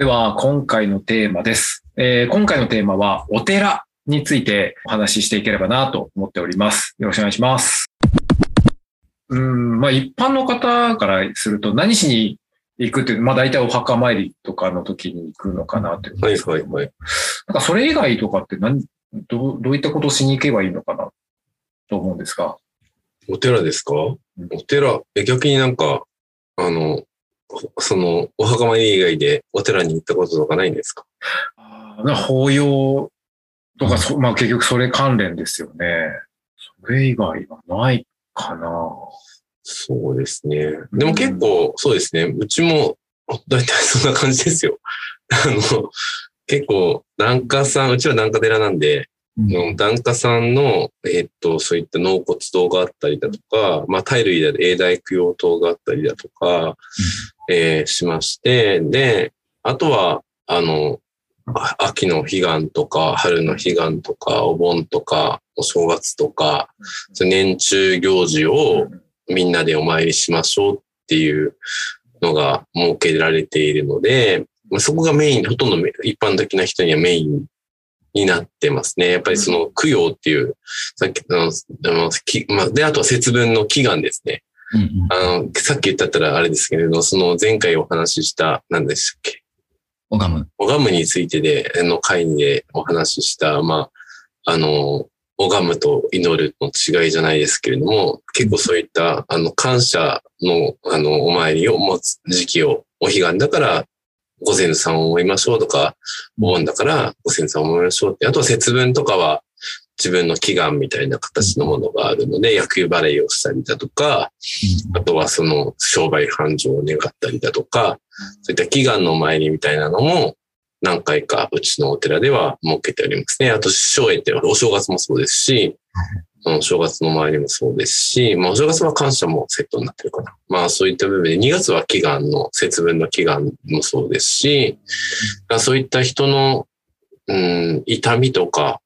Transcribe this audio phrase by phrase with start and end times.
[0.00, 1.84] では、今回のテーマです。
[1.94, 6.94] えー今回のテーマは、お寺についてお話ししていければなと思っております。
[6.98, 7.84] よろしくお願いします。
[9.28, 12.38] うん、まあ一般の方からすると何しに
[12.78, 16.90] 行くっていう、まあ大体お墓参りとかの時に行くのかなということはいはいはい。
[17.48, 18.82] なんかそれ以外とかって何、
[19.28, 21.10] どうどういったことをしに行けばいいのかな
[21.90, 22.56] と思うんですが。
[23.28, 23.92] お寺ですか？
[23.92, 24.18] お
[24.66, 26.04] 寺、え逆になんか、
[26.56, 27.02] あの、
[27.78, 31.04] その、お墓参り以外でお寺に行ったこととかないんですか？
[31.56, 33.10] あー法要
[33.78, 36.06] とか、そまあ結局それ関連ですよね。
[36.82, 38.68] それ以外はないかな。
[39.62, 40.72] そうですね。
[40.92, 42.24] でも結構、そうですね。
[42.24, 42.96] うちも、
[43.48, 44.78] だいたいそんな感じですよ。
[45.30, 45.90] あの、
[46.46, 56.76] 結構、檀家さん、うちは檀家寺なんで、うん檀家さんの、えっと、そういった納骨堂があったりだとか、まあ、タイ類で永代供養塔があったりだとか、
[57.50, 61.00] えーしまして、で、あとは、あの、
[61.78, 66.70] 秋の彼岸とか、春の彼岸とか、お盆とか、お正月とか、
[67.18, 68.88] 年中行事を
[69.28, 71.56] みんなでお参りしましょうっていう
[72.22, 74.46] のが設けられているので、
[74.78, 77.46] そこがメイン、ほとんど一般的な人にはメイン
[78.14, 79.10] になってますね。
[79.10, 80.56] やっぱりその供養っていう、
[80.96, 81.48] さっきの、あ
[81.84, 82.10] の、
[82.54, 84.44] ま、で、あとは節分の祈願ですね。
[84.72, 89.42] うんうんあの、さっき言ったったらあれですけれど、その前回お話しした、何でしたっけ？
[90.10, 90.48] 拝む。
[90.58, 93.90] 拝むについてで、あの会でお話しした、ま
[94.44, 95.06] あ、あの、
[95.38, 103.84] 拝むと祈るの違いじゃないですけれども、結構そういった、あの、感謝の、あの、お参りを持つ時期を、お彼岸だから、
[104.42, 105.96] ご先祖さんを思いましょうとか、
[106.38, 109.42] お盆だから、ご先祖さんを思いましょうって、あとは節分とかは、
[110.02, 114.32] 自分の祈願みたいな形のものがあるので、野球バレーをしたりだとか、
[114.94, 117.98] あとはその商売繁盛を願ったりだとか、
[118.40, 120.36] そういった祈願のお参りみたいなのも
[120.80, 123.50] 何回かうちのお寺では設けておりますね。
[123.50, 125.76] あと、正営ってお正月もそうですし、
[126.42, 130.34] その正月の周りもそうですし、まあお正月は感謝もセットになってるかな。
[130.48, 134.78] まあそういった部分で2月は祈願の節分の祈願もそうですし、
[135.58, 136.66] そういった人の、
[137.26, 138.79] うん、痛みとか、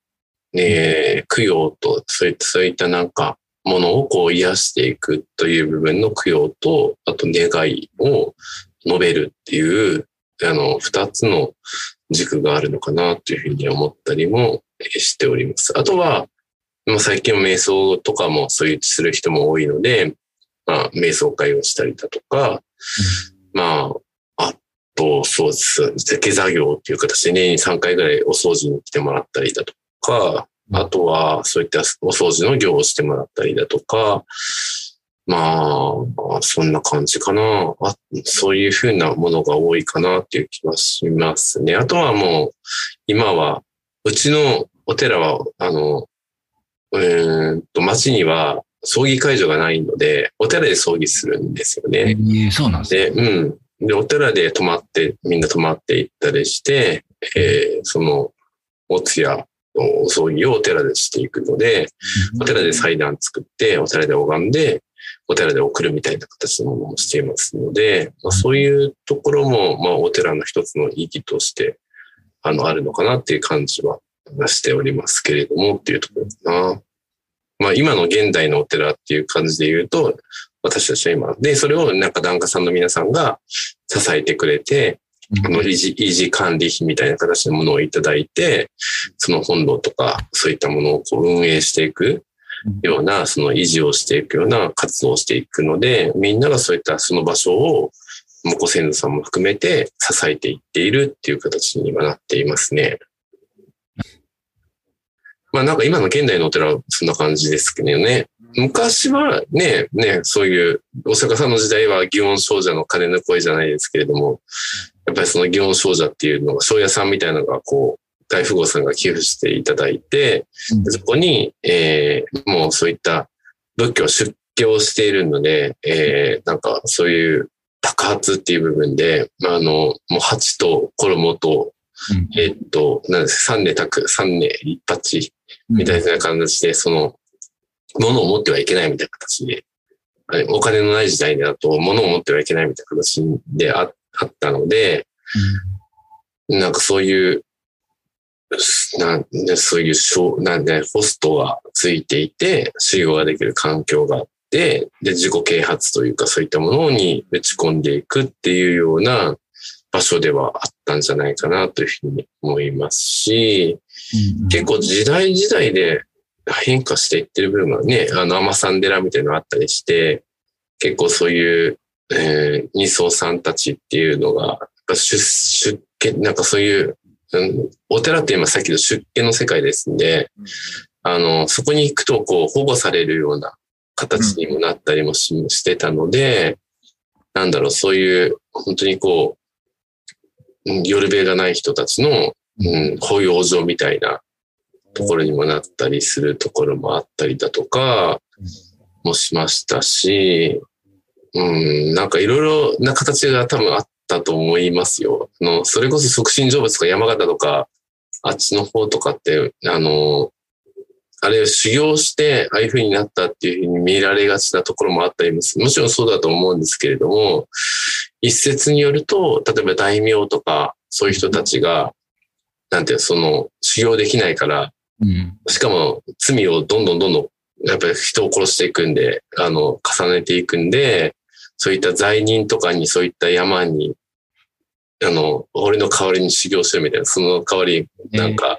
[0.55, 8.35] ね、供養と、そういった、そういったなんか、ものをこう癒していくという部分の供養と、あと願いを
[8.87, 10.07] 述べるっていう、
[10.43, 11.53] あの、二つの
[12.11, 15.73] 軸があるのかなというふうに思ったりもしております。
[15.77, 16.27] あとは、
[16.87, 20.15] まあ、最近は瞑想とかもそういうする人も多いので、
[20.67, 22.63] まあ、瞑想会をしたりだとか、
[23.55, 23.91] ま
[24.37, 24.55] あ、あ
[24.95, 26.21] と、そうです。
[26.21, 29.73] 手作業っていう形で年に3回ぐらいお掃除に来てもらったりだと
[30.05, 34.25] か、あとはそういったお掃除の業をしてもらったりだとか、
[35.27, 35.95] ま
[36.37, 37.75] あ、そんな感じかな。
[37.81, 41.75] あそういうふうなものが多いかなっていう気はしますね。
[41.77, 42.55] あとはもう、
[43.07, 43.63] 今は、
[44.05, 46.07] うちのお寺は、あの、
[46.93, 52.11] うーんと、町には葬儀会場がないので、お寺で葬儀するんですよね。
[52.11, 53.11] えーそうなんですね。
[53.11, 53.87] で、うん。
[53.87, 57.05] で、お寺で泊まって、みんな泊まっていったりして、
[57.35, 58.31] えーその、
[58.91, 61.89] お通夜のお葬儀をお寺でしていくので、
[62.41, 64.83] お寺で祭壇作って、お寺で拝んで、
[65.29, 71.79] お寺で送るみたいな形のものをしていますので、まあ、そういうところも、まあ、お寺の一つの意義として、
[72.43, 73.99] あの、あるのかなっていう感じは
[74.47, 76.83] しておりますけれども、っていうところかな。
[77.59, 80.19] まあ、今の現代のお寺っていう感じで言うと、
[80.63, 83.39] 私たちは今、で、それをなんか檀家さんの皆さんが
[83.87, 84.99] 支えてくれて、
[85.45, 88.71] あの、維持、維持管理費みたいな形のものをいただいて、
[89.17, 92.25] その本堂とか、そういったものをこう運営していく
[92.83, 97.93] ような、その維持をしていくような活動をしていくので、みんながそういったその場所を、
[98.45, 102.99] もうご先祖さんも含めて支えていっているっていう形にはなっていますね。
[105.53, 108.27] まあなんか今の現代のお寺はそんな感じですけどね。
[108.57, 114.41] 昔はね、ね、そういう、大阪さんの時代は祇園少女の鐘の声じゃないですけれども、
[115.07, 120.93] やっぱりその祇園少女っていうのが、庄屋さんみたいなのがこう、大富豪さんが寄付していただいて、うん。
[120.93, 123.29] そこに、えーもうそういった
[123.77, 127.51] 仏教出家しているので、えーなんかそういう
[127.83, 131.73] 爆発っていう部分で、まああの、もう鉢と衣と、
[132.11, 132.41] うん。
[132.41, 135.19] えーっと、なんですか、三年宅、三年一発
[135.69, 137.17] みたいな形で、その、
[138.01, 139.65] 物を持ってはいけないみたいな形で、
[140.49, 145.07] お金のない時代だと物を持ってはいけないみたいな形でああったので、
[146.49, 147.45] なんかそういう、
[148.99, 159.37] なんでそういう、なんで、ホストがついていて、修行ができる環境があって、で、自己啓発というかそういったものに打ち込んでいくっていうような
[159.91, 163.79] 場所ではあったんじゃないかなというふうに思いますし、
[164.51, 166.03] 結構時代時代で
[166.65, 170.25] 変化していってる部分はね、あの、アマサンデラみたいなのあったりして、
[170.79, 171.79] 結構そういう、
[172.11, 176.99] えー二層さんたちっていうのが、出、出家、なんかそういう、
[177.33, 180.31] うん、お寺って今さっきの出家の世界ですんで、
[181.03, 183.55] あの、そこに行くと、こう、保護されるような
[183.95, 186.59] 形にもなったりもし,、してたので、
[187.35, 189.37] なんだろう、そういう、本当にこ
[190.67, 194.23] う、うん夜べがない人たちの、うん、保養所みたいな
[194.95, 198.21] ところにもなったりするところもあったりだとか、
[199.03, 200.63] もしましたし、
[201.35, 201.43] う
[201.91, 205.31] ん、なんかいろいろな形が多分あったと思いますよ。
[205.41, 207.69] あの、それこそ促進成仏とか山形とか、
[208.23, 210.33] あっちの方とかって、あの、
[211.21, 215.65] あれを修行して、ああいう風になったっていう風に見られがちなところもあったりもする。
[215.65, 217.49] もちろんそうだと思うんですけれども、
[218.21, 221.93] 一説によると、例えば大名とか、そういう人たちが、
[222.71, 225.39] なんていうのその、修行できないから、うん。
[225.49, 231.15] しかも罪をどんどんどんどん、やっぱり人を殺していくんで、あの、重ねていくんで、
[231.57, 233.95] そういった罪人とかにそういった山に、
[235.05, 238.59] あの、俺の代わりに修行してるみたいな、その代わり、なんか、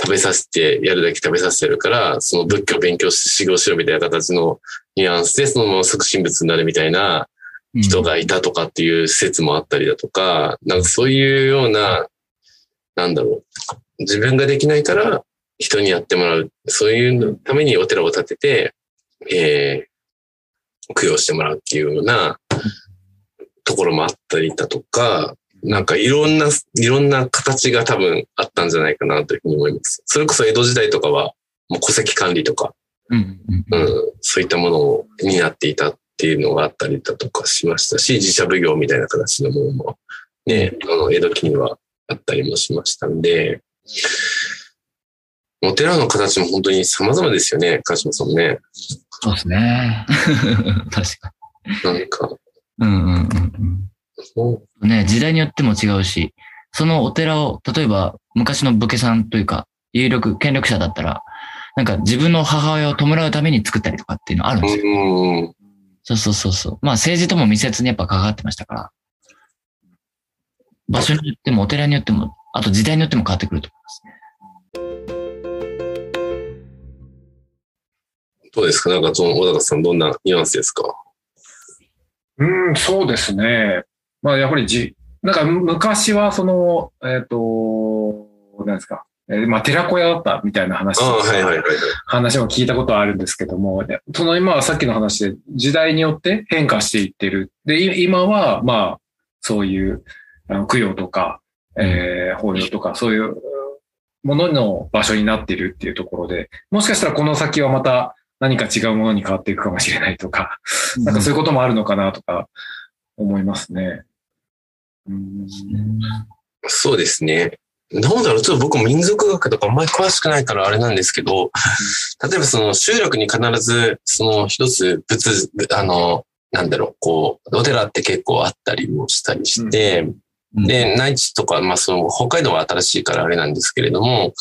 [0.00, 4.60] 食べさせて、やるだけ食べさせてるから、その仏教を勉強して修行しろみたいな形の
[4.96, 7.28] ニュアンスで、そのまま即身仏になるみたいな
[7.74, 12.06] 人がいたとかっていう説もあったりだとか、なんかそういうような、
[12.94, 13.44] なんだろう、
[13.98, 15.22] 自分ができないから
[15.58, 18.74] 人にやってもらう、そういうためにお寺を建てて、
[19.30, 19.89] えー、
[20.94, 22.38] 供養してもらうっていうような
[23.64, 30.02] ところもあったりだとか、なんかいろんな、いろんな形が多分あったんじゃないかなというふうに思います。
[30.06, 31.34] それこそ江戸時代とかは、
[31.68, 32.74] もう戸籍管理とか、
[33.10, 33.40] うん。
[33.70, 33.80] うん。
[33.80, 39.98] うん、そういったものを担っていたっていうのがあったりだとかしましたし、自社奉行みたいな形のものも
[40.46, 41.78] ね、あの、江戸期には
[42.08, 43.60] あったりもしましたんで、
[45.62, 48.58] お寺の形も本当に様々ですよね、川島さんもね。
[48.72, 50.06] そうですね。
[50.90, 51.34] 確か
[51.84, 52.36] なんか、に。
[52.78, 53.28] うんうん
[54.38, 56.34] うんね、時代によっても違うし、
[56.72, 61.22] そのお寺を、例えば昔の武家さんというか、有力、権力者だったら、
[61.76, 64.82] なんか自分の母親を弔うために作ったりとかっていうのあるんですよ。
[64.84, 65.54] うん、
[66.02, 66.78] そうそうそうそう。
[66.82, 68.90] まあ政治とも密接にやっぱ関わってましたから、
[70.88, 73.80] 場所によってもお寺によっても、あと時代によっても変わってくると思
[78.52, 78.90] どうですか？
[78.90, 80.82] なんかその小高さんどんなニュアンスですか？
[82.38, 83.84] うん、そうですね。
[84.22, 88.26] まあ、やっぱりじ、なんか昔はその、えっ、と、
[88.64, 91.64] なんですか、えーまあ、寺子屋だったみたいな話ああ、はいはいはいはい。
[92.06, 97.52] 話も聞いたことはあるんですけども、でその今はさっきの話で時代によって変化していってる。
[97.64, 99.00] で、い今は、まあ、
[99.40, 100.02] そういう
[100.48, 101.40] あの供養とか、
[101.76, 103.36] えー法要とか、そういう
[104.22, 110.58] ものの場所になっているっていうところで、もしかしたらこの先はまた何か違うものに変わっていくかもしれないとか、
[111.04, 112.48] なんかそういうこともあるのかなとか
[113.16, 114.02] 思いますね。
[115.08, 115.46] うん。
[116.66, 117.58] そうですね。
[117.92, 118.42] どうだろう。
[118.42, 121.50] ちょっと僕も民族学とかあんまり詳しくないからあれなんですけど、
[122.22, 130.16] 例えばその集落に必ずその一つ仏、あの、なんだろう、こう、お寺って結構あったりもしたりして、うん
[130.54, 134.32] で、内地とか、まあその北海道は新しいからあれなんですけれども、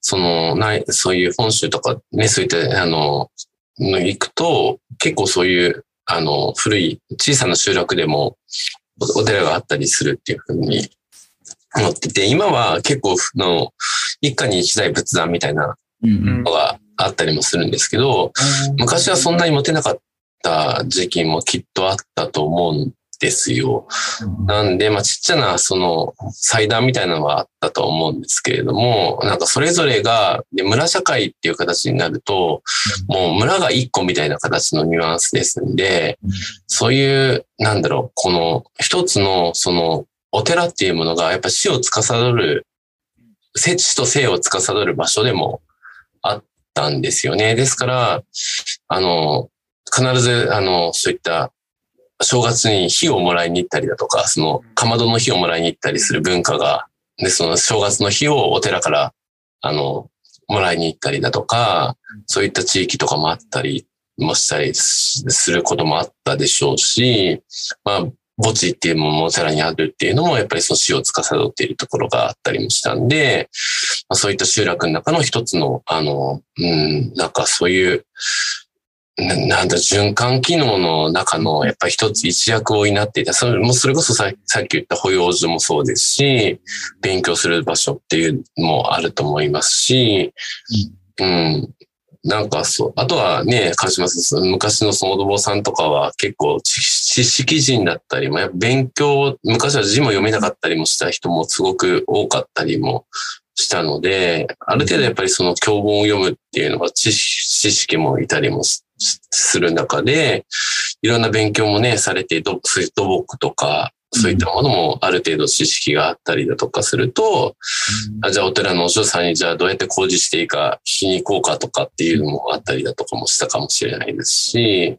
[0.00, 3.30] その、ない、そういう本州とかね、そういった、あの、
[3.78, 8.36] の行くと、結構そういう、あの、古い小さな集落でも
[9.00, 10.88] おお寺があったりするっていうふうに
[11.76, 13.72] 思ってて、今は結構、あの、
[14.20, 18.32] 一家に一台仏壇みたいなのがあったりもするんですけど、
[18.78, 19.98] 昔はそんなに持てなかっ
[20.42, 23.86] た時期もきっとあったと思うんですよ。
[24.46, 32.62] なんで、まあ、ちっちゃな、その、祭壇みたいなのはあったと思うんですけれども、なんかそれぞれが、で村社会っていう形になると、
[33.08, 36.30] もう村が一個みたいな形のニュアンスですんでうん、
[36.66, 42.66] そういう、なんだろう、この一つの、その、お寺っていうものが、やっぱ死を司る、
[43.56, 45.60] 死と生を司る場所でも
[46.22, 46.44] あっ
[46.74, 47.56] たんですよね。
[47.56, 48.22] ですから、
[48.88, 49.48] あの、
[49.92, 51.52] 必ず、あの、そういった
[52.22, 59.12] 正月に火をもらいに行ったりだとか、その、かまどの火をもらいに行ったりする文化が、で、その正月の火をお寺から、
[59.60, 60.10] あの、
[60.48, 61.96] もらいに行ったりだとか、
[62.26, 67.42] そういった地域とかもあったりもしたりすすることもあったでしょうし、
[67.84, 68.06] まあ、
[68.40, 73.48] 墓地っていうものもお寺にあるっていうのも、やっぱりその死を司っているところがあったりもしたんで、
[74.08, 78.06] まあ、そういった集落の中の一つの、あの、うん、なんかそういう、
[79.18, 83.32] ななんだ、循環機能の中のやっぱり一つ一役を担っていた。
[83.32, 86.60] それもそれこそささっき言った保養所もそうですし、
[87.02, 90.32] 勉強する場所っていうのもあると思いますし、
[91.18, 91.74] うん。
[92.24, 103.06] なんかそう、あとはね、鹿島さん、昔のそのお坊さんとかは結構知知識人だったり、勉強、昔は字も読めなかったりもした人もすごく多かったりも
[103.60, 108.84] したので、ある程度やっぱりその教本を読むっていうのは知識もいたりもす
[109.30, 110.46] する中で、
[111.02, 117.56] いろんな勉強もね、されて、土そういう土木とか、そういったものもある程度知識があったりだとかすると、
[118.22, 124.98] あじゃあお寺のお嬢さんにじゃあどうやって工事していいか聞きに行こうかとかっていうのもあったりだとかもしたかもしれないですし、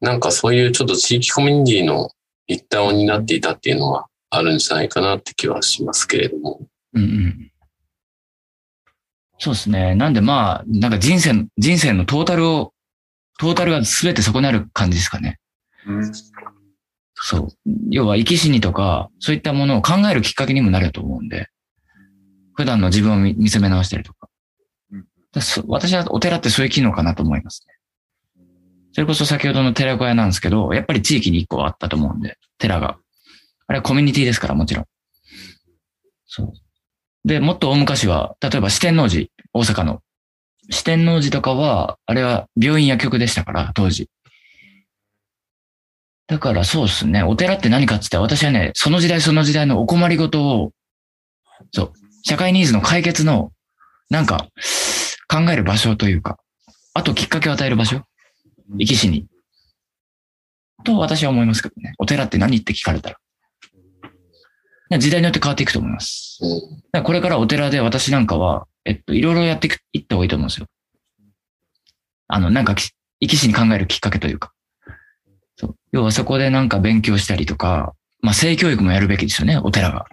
[0.00, 2.10] なんかそういうちょっと地域コミュニティの
[2.46, 6.60] 一端を担っていたっていうのはあるんじゃないかなって気はしますけれども。
[6.96, 7.52] うんうん。
[9.38, 9.94] そうですね。
[9.94, 12.72] なんでまあ、なんか人生、人生のトータルを、
[13.38, 15.38] トータルが全てそこにある感じですかね。
[15.86, 16.12] うん
[17.18, 17.48] そう。
[17.90, 21.48] 要は生き死にとか、そういったものを考えるきっかけにもなると思うんで、
[22.54, 24.28] 普段の自分を見見つめ直したりとか
[25.68, 27.74] 私はお寺ってそういう機能かなと思いますね。
[28.92, 32.98] それこそ先ほどの寺子屋なんですけど、やっぱり地域に一個あったと思うんで、寺が。
[33.66, 34.84] あれはコミュニティですから、もちろん。
[36.26, 36.52] そう。
[37.26, 40.00] で、もっと大昔は、例えば四天王寺、大阪の。
[40.70, 44.08] 四天王寺とかは、あれは病院薬局でしたから、当時。
[46.28, 47.24] だからそうですね。
[47.24, 50.72] お寺って何かって言ったら、私はね、その時代その時代のお困りごとを、
[51.72, 51.92] そう、
[52.22, 53.52] 社会ニーズの解決の、
[54.08, 54.46] なんか、
[55.28, 56.38] 考える場所というか、
[56.94, 58.02] あときっかけを与える場所？
[58.78, 59.26] 生き死に。
[60.84, 61.94] と私は思いますけどね。
[61.98, 63.16] お寺って何って聞かれたら。
[64.90, 66.38] 時代によって変わっていくと思います。
[66.92, 70.66] だこれからお寺で私なんかは、えっと、いろいろやっていった方がいいと思うんですよ。
[72.28, 72.74] あの、なんか、
[73.20, 74.52] 生き死に考えるきっかけというか。
[75.56, 75.76] そう。
[75.92, 80.06] 要はそこでなんか勉強したりとか、まあ性教育もやるべきですよね、お寺が。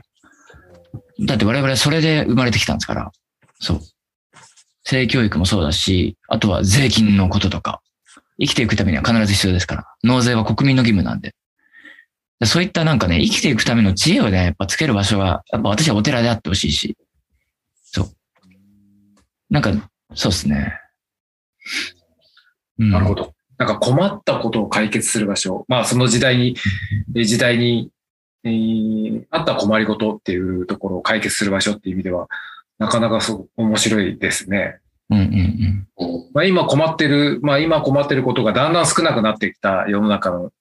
[1.28, 3.12] だって我々はそれで生まれてきたんですから。
[3.60, 3.80] そう。
[4.86, 7.82] 性教育もそうだし、あとは税金のこととか。
[8.40, 9.86] 生きていくためには必ず必要ですから。
[10.04, 11.36] 納税は国民の義務なんで。
[12.44, 16.98] でそういったなんかね、生きていくための知恵をね、やっぱつける場所が、やっぱ私はお寺であってほしいし。
[17.84, 18.06] そう。
[19.50, 19.72] なんか、
[20.14, 20.74] そうですね。
[22.80, 23.34] うん、なるほど。
[23.58, 25.66] なんか困ったことを解決する場所。
[25.68, 26.58] まあその時代に、
[27.16, 27.92] えー時代に、
[28.44, 32.28] えーあった困りごとっていうところを解決する場所っていう意味では、
[32.78, 34.80] なかなかそう面白いですね。
[35.10, 35.88] うんうんうん。
[35.98, 40.52] うんまあ今困ってる、まあ今困ってることがだんだん少なくなってきた世の中の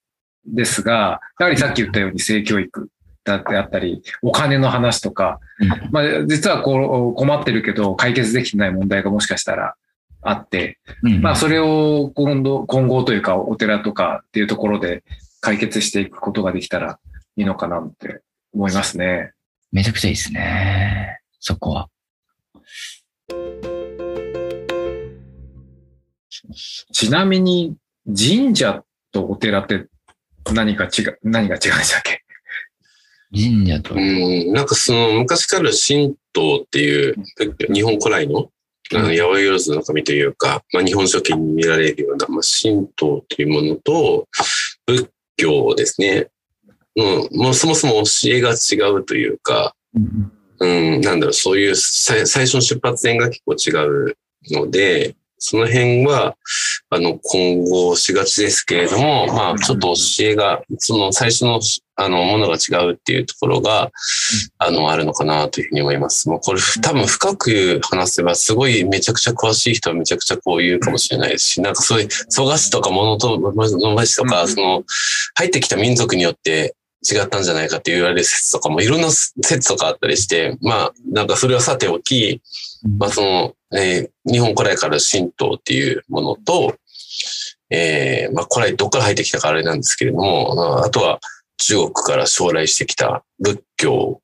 [0.45, 2.89] ですが、やはりさっき言ったように性教育
[3.23, 9.75] だってあったり、お金の話とか、うんまあ実はこう困ってるけど解決できてない問題がもしかしたら
[10.23, 15.03] あって、うん、まあ、それを今度、今後というか、お寺とかっていうところで
[15.41, 16.99] 解決していくことができたら
[17.35, 18.21] いいのかなって
[18.53, 19.33] 思いますね。
[19.71, 21.19] めちゃくちゃいいですね。
[21.39, 21.89] そこは。
[26.93, 27.75] ちなみに、
[28.07, 29.87] 神社とお寺って
[30.51, 32.23] 何か違う、何が違うんでしたっけ？
[33.35, 33.95] 神社と。
[33.95, 37.15] うん、なんかその昔から神道っていう、
[37.73, 38.49] 日本古来の、
[38.93, 44.27] あの、八百万の神というか、まあ、日本書紀に見られるような、まあ、神道というものと、
[44.85, 46.27] 仏教ですね。
[46.95, 53.71] うん、もうそもそも教えが違うというか、うんうん、なんだろう、そういう最最初の出発点が結構違
[54.11, 54.17] う
[54.51, 56.37] ので、その辺は、
[56.93, 61.59] あの、混合しがちですけれども、まあ、ちょっと教えが、その最初の、
[61.95, 63.91] あの、ものが違うっていうところが、
[64.57, 66.29] あの、あるのかなというふうに思います。
[66.29, 74.47] もうこれ、多分深く話せば、すごいめちゃくちゃ詳しい人はめちゃくちゃこう言うかもしれないし、なんかそういう、蘇我氏とか物と、野橋とか、うん。
[74.47, 74.83] その、
[75.35, 76.75] 入ってきた民族によって、
[77.11, 82.41] 違ったんじゃないかって言われる説とかもいろんな説とかあったりして、まあ、なんかそれはさておき、
[82.97, 86.75] まあその、えー日本古来から神道っていうものと、
[87.73, 91.19] えーまあ古来どっから入ってきたかあれなんですけれども、まああとは
[91.57, 94.21] 中国から将来してきた仏教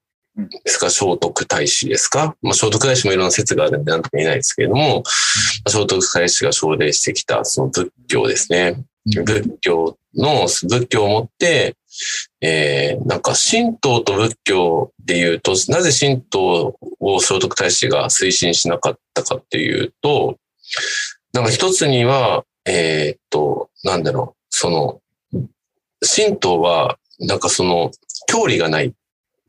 [0.64, 5.04] ですか、聖徳太子ですか、まあ聖徳太子もいろんな説があるんで何とも言えないですけれども、
[5.68, 8.84] 聖徳太子が奨励してきたその仏教ですね。
[9.06, 11.76] 仏教の、仏教をもって、
[12.42, 20.38] えー、なんか神道と仏教で言うと、なぜ神道を聖徳太子が推進しなかったかっていうと、
[21.34, 25.02] なんか一つには、えーっと、なんだろう、その、
[26.02, 27.92] 神道は、なんかその、
[28.28, 28.94] 教理がない、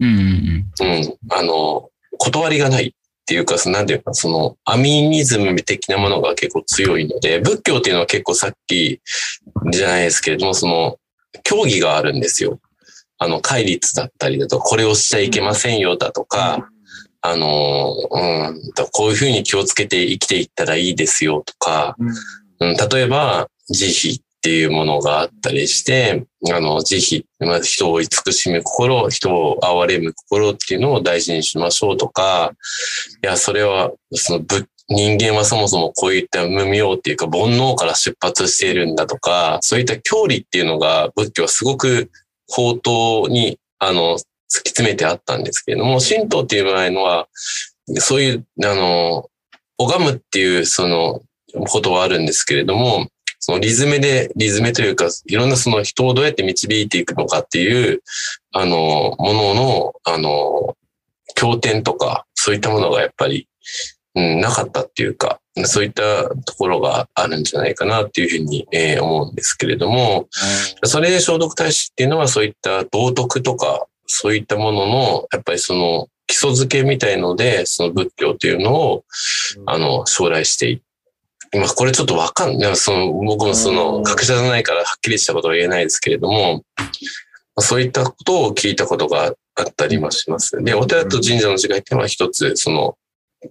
[0.00, 2.88] うんうんうん、あの、断りがない。
[2.88, 2.92] っ
[3.30, 9.00] ていうか、そのなんていうか、そのアミニズム的なものが結構強いので、仏教っていうのは結構さっき
[9.70, 10.98] じゃないですけれども、その、
[11.44, 12.58] 教義があるんですよ。
[13.18, 16.68] あの、戒律だったりだとか、これをしちゃいけませんよだとか、
[17.20, 21.96] あの、うん、こういうふうに気をつけて生きていったらいいですよとか、
[22.60, 32.52] うん、例えば、慈悲っていうものがあったりして、あの、慈悲、まあ、人を慈しむ心、人を憐れむ心っていうのを大事にしましょうとか、
[33.22, 42.10] いや、それは、その仏人間はそもそもこういった無明っていうか煩悩から出発しているんだとか、そういった教理っていうのが仏教はすごく
[42.48, 44.24] 宝刀に、あの、突き
[44.70, 47.28] 詰めてあったんですけれども、神道っていう場合のは、
[47.98, 49.30] そういう、あの、
[49.78, 51.22] 拝むっていうその
[51.68, 58.02] ことはあるんですけれども、そのリズムで、リズムというか、いろんなその人をどうやって導いていくのかっていう、
[58.52, 60.76] あの、ものの、あの、
[61.34, 63.48] 経典とか、そういったものがやっぱり、
[64.14, 70.28] うん、なかったっていうか、そういったところがあるんじゃないかなっていうふうに、えー思うんですけれども、
[70.84, 79.04] それで聖徳太子っていうのはそういった道徳とか、そういったものの、やっぱりその基礎づけみたいので、その仏教というのを、
[79.66, 80.80] あの、将来してい
[81.52, 82.76] 今これちょっとわかんない。
[82.76, 86.62] その僕もその学者じゃないからはっきりしたことは言えないですけれども、
[87.58, 90.62] そういったことを聞いたことがあったりもします。
[90.62, 92.96] で、お寺と神社の違いっていうのは一つ、その、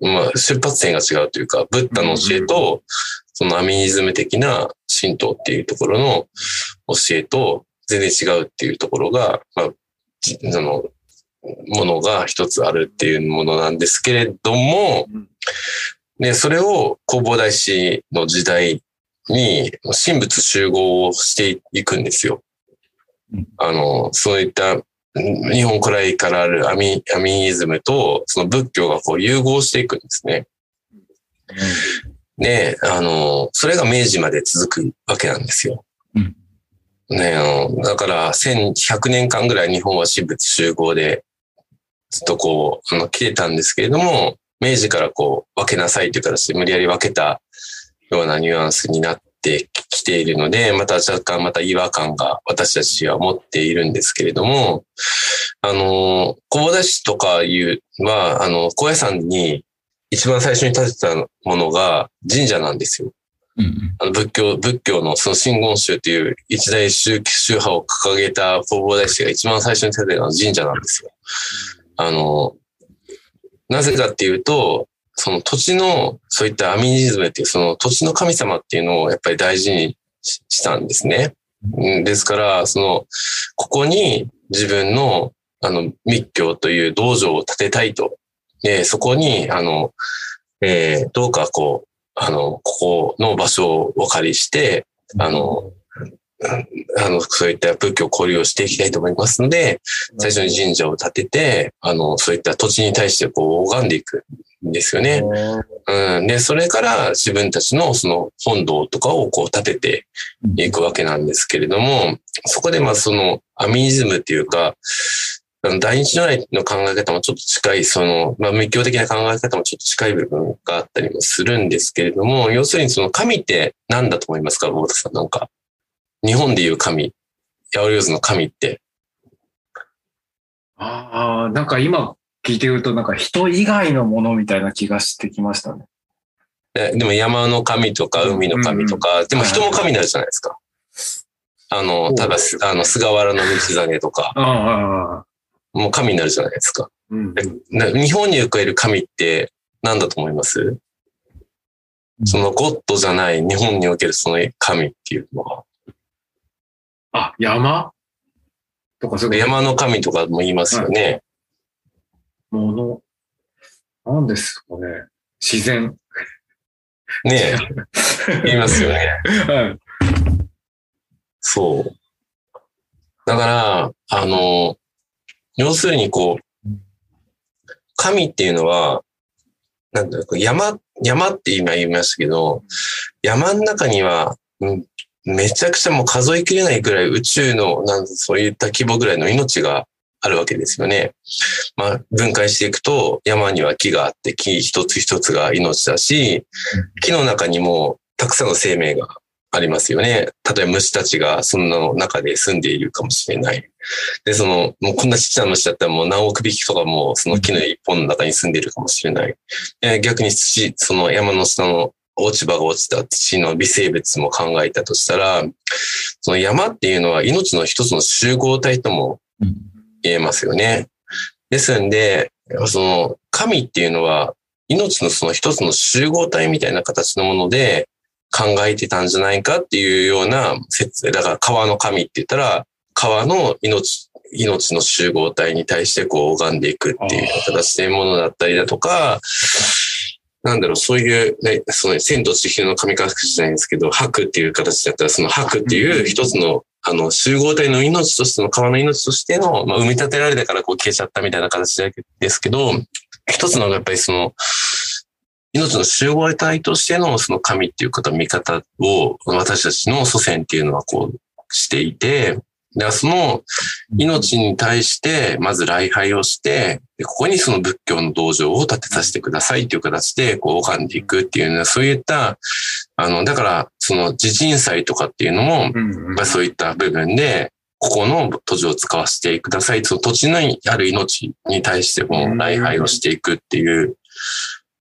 [0.01, 2.83] まあ、出発点が違うというか、ブッダの教えと、
[3.33, 4.69] そのアミニズム的な
[5.01, 6.27] 神道っていうところの
[6.87, 9.69] 教えと全然違うっていうところが、まあ、
[10.21, 10.85] じその、
[11.67, 15.07] ものが一つあるっていうものなんですけれども、
[16.19, 18.83] で、それを弘法大師の時代
[19.29, 19.71] に
[20.05, 22.43] 神仏集合をしていくんですよ
[23.33, 23.47] うん。
[23.57, 24.75] あの、そういった
[25.15, 30.45] うん日本古来からあるアミアミニズムとその仏教がこう融合していくんですね。
[32.37, 35.83] で、あの、それが明治まで続くわけなんですよ。
[36.15, 36.35] うん
[37.09, 41.23] ね、あの、だから1100年間ぐらい日本は神仏集合で
[42.11, 47.41] ずっとこう、あの、来てたんですけれども、明治からこう、分けなさいという形で無理やり分けた
[48.11, 54.83] ようなニュアンスになってきているので、また若干また違和感が私たちは持っているんですけれども、
[55.61, 59.63] あの、小保田市とかいうは、あの、高野山に
[60.09, 63.11] 一番最初に建てたものが神社なんですよ。
[63.57, 71.11] うんうんあの仏教、仏教のその真言宗という一大宗宗派を掲げた弘法大師が一番最初に建てたのは神社なんですよ。
[71.97, 72.55] あの、
[73.69, 81.33] なぜかっていうと、その土地の、そういったアミニズムっていう、その土地の神様っていうのをやっぱり大事にしたんですね。
[82.03, 83.05] ですから、その、
[83.55, 88.17] ここに自分の、あの、密教という道場を建てたいと。
[88.63, 89.93] で、そこに、あの、
[90.61, 94.85] えーどうかこう、あの、ここの場所をお借りして、
[95.17, 95.71] あの、
[96.97, 99.81] あの、そういった仏教交流をしていきたいと思いますので、
[100.17, 104.23] 最初に神社を建てて、あの、そういった土地に対してこう拝んでいく
[104.65, 105.21] んですよね。
[105.87, 106.27] うん。
[106.27, 110.07] で、それから自分たちのその本堂とかをこう建てて
[110.57, 114.75] いくわけなんですけれども、そこでまあそのアミニズムっていうか、
[115.61, 125.13] あの大日如来の考え方もちょっと近い、その、まあ、密教的な考え方もちょっと近い部分があったりもするんですけれども、要するにその神って何だと思いますか、大田さん。
[125.13, 125.49] なんか、
[126.23, 127.13] 日本でいう神、
[127.73, 128.81] 八百万の神って。
[130.77, 135.85] ああ、なんか今聞いてると、なんか人以外のものみたいな気がしてきましたね。
[136.73, 140.57] ででも山の神とか海の神とか、でも人も神になるじゃないですか。
[141.69, 145.25] あの、ただ、あの、菅原道真とか、ああ、ああ、
[145.73, 146.89] もう神になるじゃないですか。
[147.09, 147.33] うん。
[147.69, 149.51] な日本に浮かれる神って
[149.81, 150.77] 何だと思います？
[152.25, 155.63] そのゴッドじゃない日本におけるその神っていうのは。
[157.11, 157.91] あ、山？
[158.99, 161.21] とかそういう山の神とかも言いますよね。
[162.51, 163.01] もの。
[164.05, 165.05] なんですかね。
[165.41, 165.95] 自然。
[167.23, 167.57] ねえ。
[168.45, 169.21] 言いますよね。
[169.47, 169.79] はい。
[171.39, 171.95] そう。
[173.25, 174.77] だから、あの、
[175.55, 176.69] 要するにこう、
[177.95, 179.03] 神っていうのは、
[179.91, 182.63] なんだろう、山、山って今言いましたけど、
[183.21, 184.85] 山の中には、うん
[185.25, 189.85] めちゃくちゃもう数えきれないぐらい宇宙の、なんそういった規模ぐらいの命が
[190.21, 191.11] あるわけですよね。
[191.75, 196.45] まあ、分解していくと、山には木があって、木一つ一つが命だし、
[197.01, 199.07] 木の中にもたくさんの生命が
[199.51, 200.29] ありますよね。
[200.55, 203.69] 例えば虫たちがその中で住んでいるかもしれない。
[204.25, 209.35] で、その、もうこんなちっちゃな虫だったらもう何億匹とかもその木の一本の中に住んでいるかもしれない。
[209.81, 215.43] え逆に土、その山の下の落ち葉が落ちた土の微生物も考えたとしたら、
[216.21, 219.19] その山っていうのは命の一つの集合体とも
[220.01, 220.87] 言えますよね。
[221.49, 222.31] ですんで、
[222.65, 224.33] その神っていうのは
[224.67, 227.87] 命のその一つの集合体みたいな形のもので
[228.31, 239.19] 考えてたんじゃないかっていうような説、だから川の神って言ったら、川の命、命の集合体に対してこう拝んでいくっていう形でものだったりだとか、
[240.43, 251.75] なんだろう、そういう、ね、その、千と千尋の神隠しじゃないんですけど、白っていう形だったら、その白っていう一つの、あの、集合体の命としての、川の命としての、まあ、生み立てられたからこう消えちゃったみたいな形
[252.19, 252.71] ですけど、
[253.29, 254.33] 一つのやっぱりその、
[255.51, 261.19] 命の集合体としてのその神っていう方、見方を私たちの祖先っていうのはこう
[261.53, 262.39] していて、
[262.75, 263.43] でその
[263.97, 272.37] 命に対してまず礼拝をして、ここにその仏教の道場を建てさせてくださいっていう形でこう拝んでいくっていうのは、そういった、
[272.95, 275.71] あの、だからその地震祭とかっていうのも、
[276.15, 279.83] まあ、そういった部分で、ここの土地を使わせてください。
[279.85, 283.95] その土地にある命に対しても礼拝をしていくっていう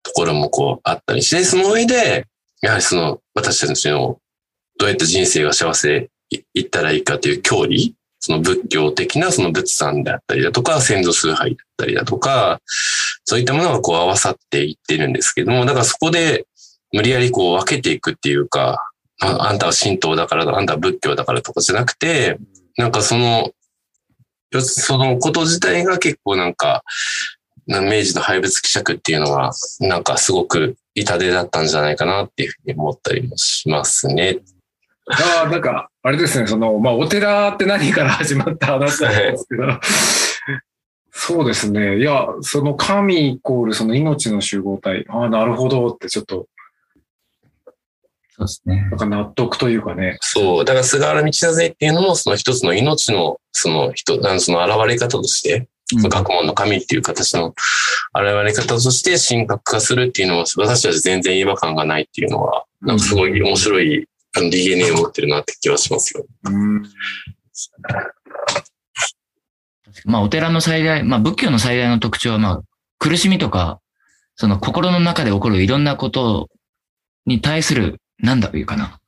[0.02, 2.26] ところもこうあったりして、その上で、
[2.60, 4.18] やはりその私たちの
[4.78, 12.60] どうやって人生が幸せいったらいいかという教理、その仏教的なその仏産であったりだとか、先祖崇拝だったりだとか、
[13.24, 16.46] そういったものがこう合わさっていってるんですけども、だからそこで
[16.92, 22.38] 無理やりこう分けていくっていうか、ああんたは神道だから、あんたは仏教だからとかじゃなくて、
[22.76, 23.50] なんかその、
[24.60, 26.82] そのこと自体が結構なんか、
[27.66, 34.38] 明治の廃仏希釈っていうのは、なんかすごく痛手だったんじゃないかなっていうふうに思ったりもしますね。
[35.10, 39.80] ああ、なんか、あれですね、その、まあ、お寺って何から始まった話なんですけど、はい、
[41.10, 41.98] そうですね。
[41.98, 45.04] いや、その神イコールその命の集合体。
[45.10, 46.46] ああ、なるほどってちょっと、
[48.30, 48.86] そうですね。
[48.88, 50.16] なんか納得というかね。
[50.22, 50.64] そう。
[50.64, 57.54] だから菅原道真っていうのも、その一つの命の、その人、その現れ方として、うん、学問の神っていう形の現
[58.46, 66.26] れ方として神格化するっていうのは、私たち全然違和感がないっていうのは、なんかすごい面白い、あの DNA を持ってるなって気はしますよ。
[66.44, 66.82] うん
[70.04, 72.62] まあ、お寺の最大、まあ、仏教の最大の特徴は、まあ、
[72.98, 73.80] 苦しみとか、
[74.36, 76.48] その心の中で起こるいろんなこと
[77.26, 79.00] に対する、なんだというかな。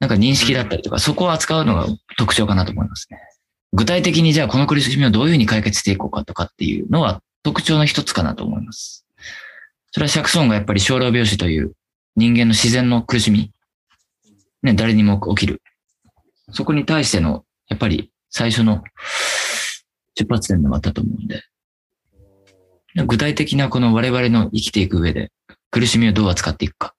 [0.00, 1.86] なんか認識だったりとか、そこを扱うのが
[2.18, 3.18] 特徴かなと思いますね。
[3.72, 9.06] 具体的にじゃあこの苦しみをどういうふうに解決していこうかとかっていうのは特徴の一つかなと思います。
[9.92, 11.72] それは釈尊がやっぱり生老病死という
[12.16, 13.51] 人間の自然の苦しみ、
[14.62, 15.62] ね、誰にも起きる。
[16.50, 18.82] そこに対しての、やっぱり最初の
[20.14, 21.42] 出発点でもあったと思うんで、
[23.06, 25.32] 具体的なこの我々の生きていく上で
[25.70, 26.94] 苦しみをどう扱っていくか、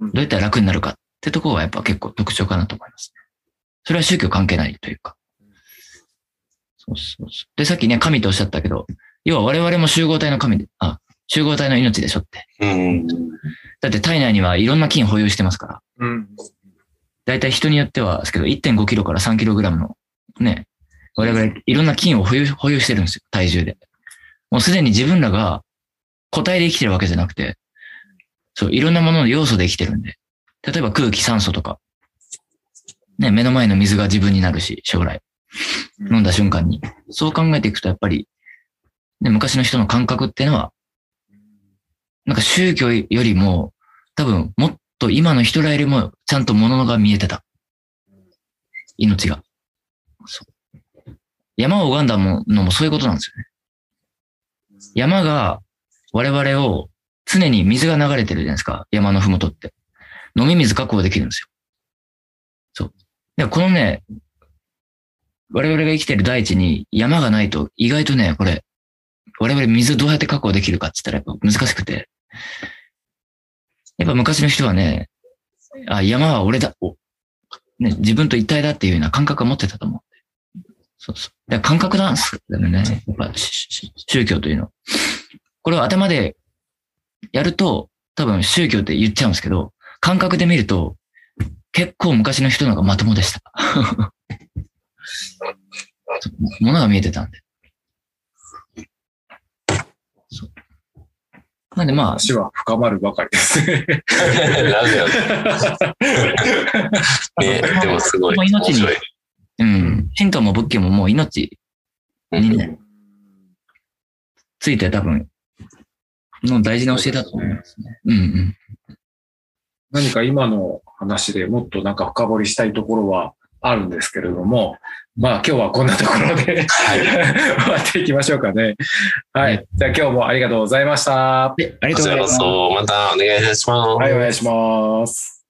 [0.00, 3.20] どうやったら楽になるかってところはやっぱ結構特徴かなと思いますね。
[3.84, 5.16] それは宗教関係ないというか。
[6.78, 7.50] そうそうそう。
[7.56, 8.86] で、さっきね、神とおっしゃったけど、
[9.24, 12.46] 要は我々も集合体の神で、あ、集合体の命でしょって。
[12.60, 13.06] うん。
[13.80, 15.82] だって体内にはいろんな菌保有してますから。
[15.98, 16.28] うん。
[17.24, 19.96] だいたい人によってはですけど、1.5キロから3キログラムの、
[20.40, 20.66] ね、
[21.16, 23.76] 我々いろんな菌を保有、保有してるんですよ、体重で。
[24.50, 25.62] もうすでに自分らが
[26.30, 27.56] 個体で生きてるわけじゃなくて、
[28.54, 30.16] そう、いろんなものの要素で生きてるんで。
[30.62, 31.78] 例えば空気、酸素とか。
[33.18, 35.20] ね、目の前の水が自分になるし、将来。
[36.00, 36.80] 飲んだ瞬間に。
[37.10, 38.28] そう考えていくと、やっぱり、
[39.20, 40.72] ね、昔の人の感覚っていうのは、
[42.24, 43.72] なんか宗教よりも、
[44.14, 47.42] 多分、もっと今の人らよりも、ちゃんと物が見えてた。
[48.96, 49.42] 命が。
[50.26, 51.12] そう
[51.56, 53.46] 山を拝んだものもそういうことなんですよね。
[54.94, 55.60] 山が
[56.12, 56.88] 我々を
[57.24, 58.86] 常に水が流れてるじゃないですか。
[58.92, 59.74] 山のふもとって。
[60.38, 61.48] 飲み水確保できるんですよ。
[62.72, 62.92] そう。
[63.36, 64.04] でこのね、
[65.52, 68.64] 我々が生きてる大地に山がないと意外とね、これ、
[69.40, 72.08] 我々水どうやって確保できるかって言ったらやっぱ難しくて。
[74.02, 75.08] やっぱ昔の人はね、
[75.86, 76.74] あ、山は俺だ、
[77.78, 80.00] ね、自分と一体だっていうような感覚を持ってたと思う。
[80.98, 81.60] そうそう。
[81.60, 83.02] 感覚なんですよね。
[83.06, 84.70] やっぱ宗教というの。
[85.62, 86.36] これを頭で
[87.30, 90.96] やると、多分宗教って言っちゃうんですけど、感覚で見ると、
[91.70, 93.40] 結構昔の人の方がまともでした。
[96.60, 97.41] ものが見えてたんで。
[101.82, 103.84] なんでまあ、話は深まるばかりですね。
[107.40, 108.36] ね、 でもすごい。
[108.36, 108.86] まあ命に。
[109.58, 110.08] うん。
[110.16, 111.58] 神道も仏教ももう命
[112.30, 112.78] にね、
[114.60, 115.28] ついて多分、
[116.44, 118.00] の大事な教えだと思いますね。
[118.04, 118.56] うんうん。
[119.90, 124.76] 何か今の話でもっとなんか深掘りしたいところはあるんですけれども、
[125.16, 128.74] まあ今日はこんなところで 終わっていきましょうかね。
[129.32, 129.64] はい。
[129.74, 131.44] じゃあ今日もありがとうございました。
[131.44, 132.36] ありがことうございます。
[132.36, 133.96] そ、またお願いします。
[134.08, 135.41] い、お願いします。